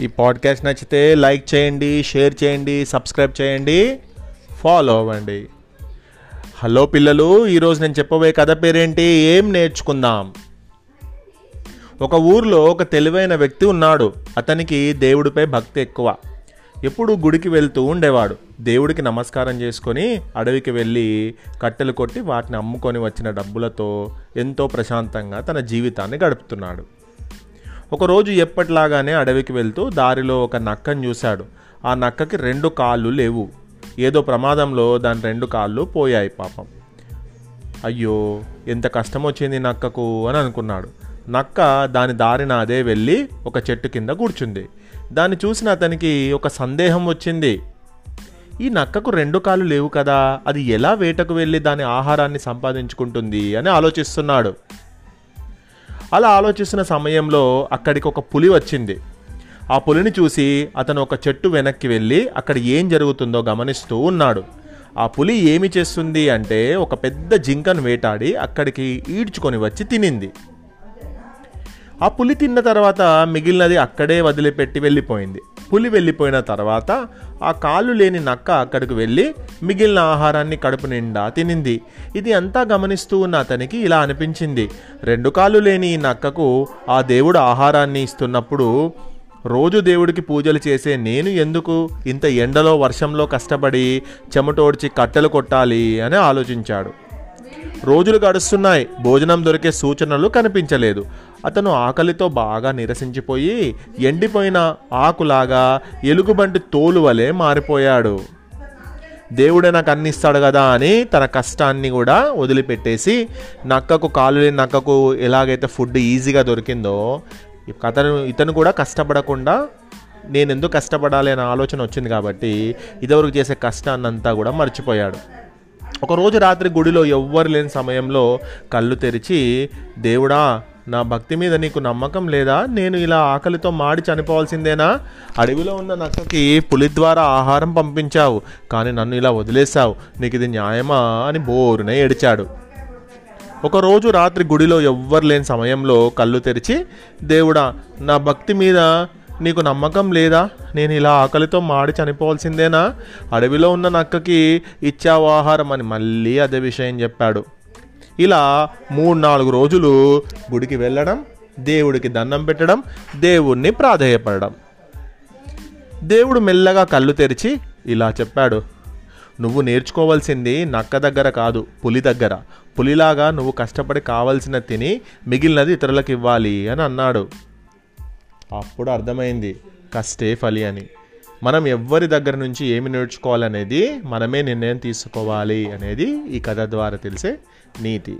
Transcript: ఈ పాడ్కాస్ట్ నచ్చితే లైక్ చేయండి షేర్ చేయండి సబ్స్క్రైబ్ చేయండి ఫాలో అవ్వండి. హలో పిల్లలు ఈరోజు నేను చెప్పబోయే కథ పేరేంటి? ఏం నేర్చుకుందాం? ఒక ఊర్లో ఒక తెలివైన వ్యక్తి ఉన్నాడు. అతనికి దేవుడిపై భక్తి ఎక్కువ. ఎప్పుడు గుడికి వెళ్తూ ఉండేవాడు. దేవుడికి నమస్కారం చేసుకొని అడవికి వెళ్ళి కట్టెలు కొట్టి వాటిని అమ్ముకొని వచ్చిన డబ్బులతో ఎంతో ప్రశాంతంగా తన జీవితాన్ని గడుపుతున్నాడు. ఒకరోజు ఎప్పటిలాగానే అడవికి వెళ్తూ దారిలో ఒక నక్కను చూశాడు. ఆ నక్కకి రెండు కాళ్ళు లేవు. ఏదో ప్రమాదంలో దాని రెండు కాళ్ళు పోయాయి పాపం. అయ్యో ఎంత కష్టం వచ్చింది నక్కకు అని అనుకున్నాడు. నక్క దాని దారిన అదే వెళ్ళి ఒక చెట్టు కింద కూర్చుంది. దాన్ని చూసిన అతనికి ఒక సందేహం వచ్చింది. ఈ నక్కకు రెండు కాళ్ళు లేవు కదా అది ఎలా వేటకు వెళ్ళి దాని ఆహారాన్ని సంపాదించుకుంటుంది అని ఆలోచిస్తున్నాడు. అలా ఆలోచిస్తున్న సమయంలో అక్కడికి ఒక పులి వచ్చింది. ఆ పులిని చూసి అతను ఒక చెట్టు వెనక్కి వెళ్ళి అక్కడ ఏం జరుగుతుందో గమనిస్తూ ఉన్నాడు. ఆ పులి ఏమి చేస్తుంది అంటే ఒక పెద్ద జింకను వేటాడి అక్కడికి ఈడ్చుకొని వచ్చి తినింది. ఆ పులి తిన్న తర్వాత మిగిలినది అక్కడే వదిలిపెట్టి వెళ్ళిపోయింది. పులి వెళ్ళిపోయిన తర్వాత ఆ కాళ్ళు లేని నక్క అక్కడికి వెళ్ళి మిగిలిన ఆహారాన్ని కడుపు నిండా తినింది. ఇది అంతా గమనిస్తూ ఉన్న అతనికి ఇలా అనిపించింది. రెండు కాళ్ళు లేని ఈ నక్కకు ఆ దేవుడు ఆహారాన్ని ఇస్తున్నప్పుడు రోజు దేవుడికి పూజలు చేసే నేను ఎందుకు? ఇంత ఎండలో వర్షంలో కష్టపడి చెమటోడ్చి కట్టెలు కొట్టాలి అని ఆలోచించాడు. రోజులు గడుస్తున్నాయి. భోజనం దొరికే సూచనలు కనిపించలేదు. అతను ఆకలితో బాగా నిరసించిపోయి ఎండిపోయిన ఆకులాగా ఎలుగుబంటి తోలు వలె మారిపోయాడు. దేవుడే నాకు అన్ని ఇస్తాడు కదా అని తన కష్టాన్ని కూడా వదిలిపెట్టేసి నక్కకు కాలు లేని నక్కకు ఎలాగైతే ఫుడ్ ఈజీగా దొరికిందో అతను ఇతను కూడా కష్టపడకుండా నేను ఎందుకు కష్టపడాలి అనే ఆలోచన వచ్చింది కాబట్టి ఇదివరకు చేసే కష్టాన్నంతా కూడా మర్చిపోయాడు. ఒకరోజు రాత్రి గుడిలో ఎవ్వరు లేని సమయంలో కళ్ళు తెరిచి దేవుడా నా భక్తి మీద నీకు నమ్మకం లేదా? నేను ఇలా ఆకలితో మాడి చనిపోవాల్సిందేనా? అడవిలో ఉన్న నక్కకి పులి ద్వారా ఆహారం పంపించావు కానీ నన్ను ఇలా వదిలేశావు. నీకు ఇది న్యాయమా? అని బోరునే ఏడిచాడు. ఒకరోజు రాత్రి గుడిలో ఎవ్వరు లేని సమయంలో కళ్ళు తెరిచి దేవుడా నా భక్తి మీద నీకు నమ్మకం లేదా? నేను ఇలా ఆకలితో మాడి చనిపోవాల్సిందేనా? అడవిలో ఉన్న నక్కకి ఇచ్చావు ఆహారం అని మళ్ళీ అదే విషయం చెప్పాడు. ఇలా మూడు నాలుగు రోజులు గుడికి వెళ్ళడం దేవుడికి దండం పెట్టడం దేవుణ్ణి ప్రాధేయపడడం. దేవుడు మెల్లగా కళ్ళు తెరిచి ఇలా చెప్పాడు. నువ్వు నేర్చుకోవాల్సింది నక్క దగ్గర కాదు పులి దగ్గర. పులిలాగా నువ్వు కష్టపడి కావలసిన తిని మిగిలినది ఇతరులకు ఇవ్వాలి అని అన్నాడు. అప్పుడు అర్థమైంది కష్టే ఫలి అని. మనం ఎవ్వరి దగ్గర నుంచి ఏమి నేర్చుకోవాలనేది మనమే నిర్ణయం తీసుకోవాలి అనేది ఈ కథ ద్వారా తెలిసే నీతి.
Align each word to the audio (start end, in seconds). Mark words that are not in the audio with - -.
ఈ 0.00 0.06
పాడ్కాస్ట్ 0.06 0.64
నచ్చితే 0.64 1.14
లైక్ 1.14 1.54
చేయండి 1.54 2.02
షేర్ 2.02 2.34
చేయండి 2.44 2.86
సబ్స్క్రైబ్ 2.86 3.40
చేయండి 3.40 3.98
ఫాలో 4.56 4.98
అవ్వండి. 4.98 5.46
హలో 6.58 6.86
పిల్లలు 6.86 7.46
ఈరోజు 7.46 7.80
నేను 7.80 7.94
చెప్పబోయే 7.98 8.32
కథ 8.32 8.62
పేరేంటి? 8.62 9.02
ఏం 9.02 9.52
నేర్చుకుందాం? 9.52 10.34
ఒక 12.00 12.14
ఊర్లో 12.14 12.64
ఒక 12.64 12.82
తెలివైన 12.82 13.34
వ్యక్తి 13.34 13.66
ఉన్నాడు. 13.66 14.12
అతనికి 14.38 14.92
దేవుడిపై 14.92 15.46
భక్తి 15.46 15.80
ఎక్కువ. 15.80 16.16
ఎప్పుడు 16.84 17.12
గుడికి 17.12 17.48
వెళ్తూ 17.48 17.84
ఉండేవాడు. 17.84 18.36
దేవుడికి 18.60 19.02
నమస్కారం 19.02 19.60
చేసుకొని 19.60 20.20
అడవికి 20.36 20.70
వెళ్ళి 20.70 21.34
కట్టెలు 21.62 21.92
కొట్టి 21.92 22.20
వాటిని 22.20 22.56
అమ్ముకొని 22.56 22.98
వచ్చిన 22.98 23.30
డబ్బులతో 23.30 24.16
ఎంతో 24.36 24.66
ప్రశాంతంగా 24.66 25.40
తన 25.40 25.60
జీవితాన్ని 25.60 26.18
గడుపుతున్నాడు. 26.24 26.84
ఒకరోజు 27.92 28.30
ఎప్పటిలాగానే 28.30 29.12
అడవికి 29.12 29.52
వెళ్తూ 29.52 29.90
దారిలో 29.90 30.44
ఒక 30.44 30.56
నక్కను 30.56 31.04
చూశాడు. 31.04 31.44
ఆ 31.84 31.94
నక్కకి 31.94 32.36
రెండు 32.36 32.68
కాళ్ళు 32.68 33.08
లేవు. 33.08 33.48
ఏదో 33.98 34.22
ప్రమాదంలో 34.22 34.98
దాని 34.98 35.22
రెండు 35.22 35.46
కాళ్ళు 35.46 35.82
పోయాయి 35.82 36.28
పాపం. 36.28 36.66
అయ్యో 37.84 38.40
ఎంత 38.68 38.86
కష్టం 38.86 39.22
వచ్చింది 39.22 39.58
నక్కకు 39.58 40.28
అని 40.28 40.38
అనుకున్నాడు. 40.38 40.88
నక్క 41.28 41.84
దాని 41.84 42.12
దారిన 42.12 42.52
అదే 42.52 42.82
వెళ్ళి 42.82 43.28
ఒక 43.46 43.70
చెట్టు 43.70 43.88
కింద 43.88 44.10
కూర్చుంది. 44.10 44.68
దాన్ని 45.12 45.36
చూసిన 45.44 45.68
అతనికి 45.68 46.32
ఒక 46.32 46.48
సందేహం 46.48 47.06
వచ్చింది. 47.06 47.60
ఈ 48.60 48.68
నక్కకు 48.68 49.10
రెండు 49.10 49.38
కాళ్ళు 49.38 49.64
లేవు 49.64 49.88
కదా 49.88 50.40
అది 50.46 50.62
ఎలా 50.62 50.92
వేటకు 50.92 51.34
వెళ్ళి 51.34 51.58
దాని 51.58 51.82
ఆహారాన్ని 51.82 52.38
సంపాదించుకుంటుంది 52.38 53.56
అని 53.56 53.68
ఆలోచిస్తున్నాడు. 53.68 54.54
అలా 56.14 56.28
ఆలోచిస్తున్న 56.28 56.82
సమయంలో 56.82 57.68
అక్కడికి 57.72 58.08
ఒక 58.08 58.20
పులి 58.20 58.48
వచ్చింది. 58.48 58.96
ఆ 59.72 59.78
పులిని 59.78 60.10
చూసి 60.10 60.68
అతను 60.76 61.02
ఒక 61.02 61.14
చెట్టు 61.28 61.48
వెనక్కి 61.48 61.88
వెళ్ళి 61.88 62.28
అక్కడ 62.28 62.56
ఏం 62.58 62.88
జరుగుతుందో 62.88 63.42
గమనిస్తూ 63.42 63.96
ఉన్నాడు. 63.98 64.44
ఆ 64.98 65.06
పులి 65.06 65.34
ఏమి 65.34 65.70
చేస్తుంది 65.76 66.30
అంటే 66.30 66.76
ఒక 66.76 66.94
పెద్ద 66.94 67.34
జింకను 67.34 67.82
వేటాడి 67.82 68.34
అక్కడికి 68.34 69.04
ఈడ్చుకొని 69.08 69.56
వచ్చి 69.56 69.84
తినింది. 69.84 70.30
ఆ 72.02 72.08
పులి 72.08 72.34
తిన్న 72.34 72.60
తర్వాత 72.60 73.02
మిగిలినది 73.02 73.76
అక్కడే 73.76 74.20
వదిలిపెట్టి 74.20 74.80
వెళ్ళిపోయింది. 74.80 75.40
పులి 75.72 75.88
వెళ్ళిపోయిన 75.88 76.40
తర్వాత 76.40 77.06
ఆ 77.42 77.52
కాళ్ళు 77.52 77.92
లేని 77.92 78.20
నక్క 78.20 78.50
అక్కడికి 78.50 78.94
వెళ్ళి 78.94 79.34
మిగిలిన 79.62 79.98
ఆహారాన్ని 79.98 80.56
కడుపు 80.56 80.86
నిండా 80.86 81.28
తినింది. 81.28 81.80
ఇది 82.16 82.32
అంతా 82.32 82.60
గమనిస్తూ 82.60 83.18
ఉన్న 83.18 83.36
అతనికి 83.36 83.78
ఇలా 83.78 84.00
అనిపించింది. 84.00 84.70
రెండు 85.02 85.30
కాళ్ళు 85.30 85.58
లేని 85.58 85.94
ఈ 85.94 85.96
నక్కకు 85.96 86.66
ఆ 86.88 87.00
దేవుడు 87.00 87.38
ఆహారాన్ని 87.38 88.02
ఇస్తున్నప్పుడు 88.02 88.92
రోజు 89.46 89.78
దేవుడికి 89.78 90.20
పూజలు 90.20 90.60
చేసే 90.68 90.96
నేను 90.96 91.28
ఎందుకు? 91.28 91.88
ఇంత 92.06 92.24
ఎండలో 92.24 92.76
వర్షంలో 92.76 93.26
కష్టపడి 93.26 94.02
చెమటోడ్చి 94.36 94.90
కట్టెలు 94.98 95.28
కొట్టాలి 95.28 96.00
అని 96.00 96.16
ఆలోచించాడు. 96.16 97.03
రోజులు 97.84 98.18
గడుస్తున్నాయి. 98.18 98.88
భోజనం 99.02 99.44
దొరికే 99.44 99.72
సూచనలు 99.72 100.28
కనిపించలేదు. 100.28 101.04
అతను 101.44 101.70
ఆకలితో 101.70 102.28
బాగా 102.28 102.72
నిరసించిపోయి 102.72 103.76
ఎండిపోయిన 103.98 104.74
ఆకులాగా 104.92 105.80
ఎలుగుబంటి 106.04 106.58
తోలు 106.58 107.00
వలె 107.00 107.30
మారిపోయాడు. 107.30 108.20
దేవుడే 109.32 109.70
నాకు 109.70 109.90
అన్ని 109.90 110.08
ఇస్తాడు 110.08 110.38
కదా 110.38 110.62
అని 110.62 111.04
తన 111.04 111.26
కష్టాన్ని 111.26 111.90
కూడా 111.90 112.32
వదిలిపెట్టేసి 112.32 113.28
నక్కకు 113.66 114.08
కాలు 114.08 114.38
లేని 114.40 114.56
నక్కకు 114.56 115.14
ఎలాగైతే 115.14 115.66
ఫుడ్ 115.66 115.98
ఈజీగా 115.98 116.42
దొరికిందో 116.42 117.22
అతను 117.84 118.24
ఇతను 118.24 118.52
కూడా 118.52 118.70
కష్టపడకుండా 118.70 119.66
నేను 120.28 120.52
ఎందుకు 120.52 120.72
కష్టపడాలి 120.72 121.30
అనే 121.30 121.42
ఆలోచన 121.42 121.82
వచ్చింది 121.82 122.08
కాబట్టి 122.08 122.76
ఇదివరకు 123.02 123.36
చేసే 123.36 123.54
కష్టాన్నంతా 123.62 124.32
కూడా 124.32 124.50
మర్చిపోయాడు. 124.50 125.43
ఒకరోజు 126.02 126.38
రాత్రి 126.38 126.68
గుడిలో 126.68 127.04
ఎవ్వరు 127.04 127.48
లేని 127.48 127.68
సమయంలో 127.68 128.38
కళ్ళు 128.72 128.94
తెరిచి 128.94 129.68
దేవుడా 129.98 130.62
నా 130.88 131.02
భక్తి 131.02 131.36
మీద 131.36 131.54
నీకు 131.54 131.78
నమ్మకం 131.78 132.28
లేదా? 132.28 132.66
నేను 132.68 132.96
ఇలా 132.96 133.18
ఆకలితో 133.18 133.70
మాడి 133.70 134.02
చనిపోవాల్సిందేనా? 134.12 135.00
అడవిలో 135.38 135.74
ఉన్న 135.74 135.94
నక్కకి 135.94 136.60
పులి 136.60 136.88
ద్వారా 136.88 137.22
ఆహారం 137.22 137.72
పంపించావు 137.72 138.42
కానీ 138.72 138.92
నన్ను 138.92 139.14
ఇలా 139.14 139.30
వదిలేశావు. 139.30 139.96
నీకు 140.20 140.36
ఇది 140.36 140.48
న్యాయమా? 140.48 141.24
అని 141.28 141.38
బోరునే 141.38 142.00
ఏడిచాడు. 142.00 142.46
ఒకరోజు 143.64 144.08
రాత్రి 144.08 144.44
గుడిలో 144.44 144.80
ఎవ్వరు 144.80 145.24
లేని 145.24 145.44
సమయంలో 145.44 146.08
కళ్ళు 146.08 146.38
తెరిచి 146.38 146.84
దేవుడా 147.22 147.74
నా 148.00 148.16
భక్తి 148.16 148.52
మీద 148.52 148.78
నీకు 149.40 149.60
నమ్మకం 149.60 150.12
లేదా? 150.12 150.50
నేను 150.74 150.92
ఇలా 150.92 151.12
ఆకలితో 151.12 151.60
మాడి 151.60 151.92
చనిపోవాల్సిందేనా? 152.02 152.94
అడవిలో 153.32 153.70
ఉన్న 153.70 153.88
నక్కకి 153.88 154.62
ఇచ్చావు 154.82 155.26
ఆహారం 155.26 155.72
అని 155.72 155.82
మళ్ళీ 155.82 156.38
అదే 156.38 156.58
విషయం 156.58 157.00
చెప్పాడు. 157.00 157.44
ఇలా 158.20 158.68
మూడు 158.92 159.18
నాలుగు 159.18 159.50
రోజులు 159.50 160.22
గుడికి 160.52 160.76
వెళ్ళడం 160.76 161.24
దేవుడికి 161.58 162.08
దండం 162.08 162.44
పెట్టడం 162.44 162.82
దేవుణ్ణి 163.16 163.70
ప్రాధేయపడడం. 163.70 164.54
దేవుడు 166.02 166.40
మెల్లగా 166.40 166.84
కళ్ళు 166.84 167.12
తెరిచి 167.12 167.60
ఇలా 167.86 168.14
చెప్పాడు. 168.20 168.62
నువ్వు 169.40 169.60
నేర్చుకోవాల్సింది 169.60 170.64
నక్క 170.64 170.96
దగ్గర 170.96 171.30
కాదు 171.30 171.66
పులి 171.84 172.00
దగ్గర. 172.00 172.36
పులిలాగా 172.78 173.30
నువ్వు 173.30 173.52
కష్టపడి 173.52 174.00
కావలసిన 174.00 174.58
తిని 174.58 175.00
మిగిలినది 175.26 175.72
ఇతరులకు 175.72 176.10
ఇవ్వాలి 176.10 176.68
అని 176.68 176.82
అన్నాడు. 176.82 177.28
అప్పుడు 178.58 178.90
అర్థమైంది 178.90 179.56
కష్టే 179.94 180.34
ఫలి 180.34 180.64
అని. 180.64 180.86
మనం 181.42 181.66
ఎవ్వరి 181.66 182.06
దగ్గర 182.06 182.36
నుంచి 182.36 182.66
ఏమి 182.66 182.90
నేర్చుకోవాలనేది 182.90 183.98
మనమే 184.04 184.42
నిర్ణయం 184.42 184.76
తీసుకోవాలి 184.76 185.72
అనేది 185.72 186.26
ఈ 186.28 186.40
కథ 186.40 186.60
ద్వారా 186.60 186.96
తెలిసే 186.96 187.38
నీతి. 187.80 188.16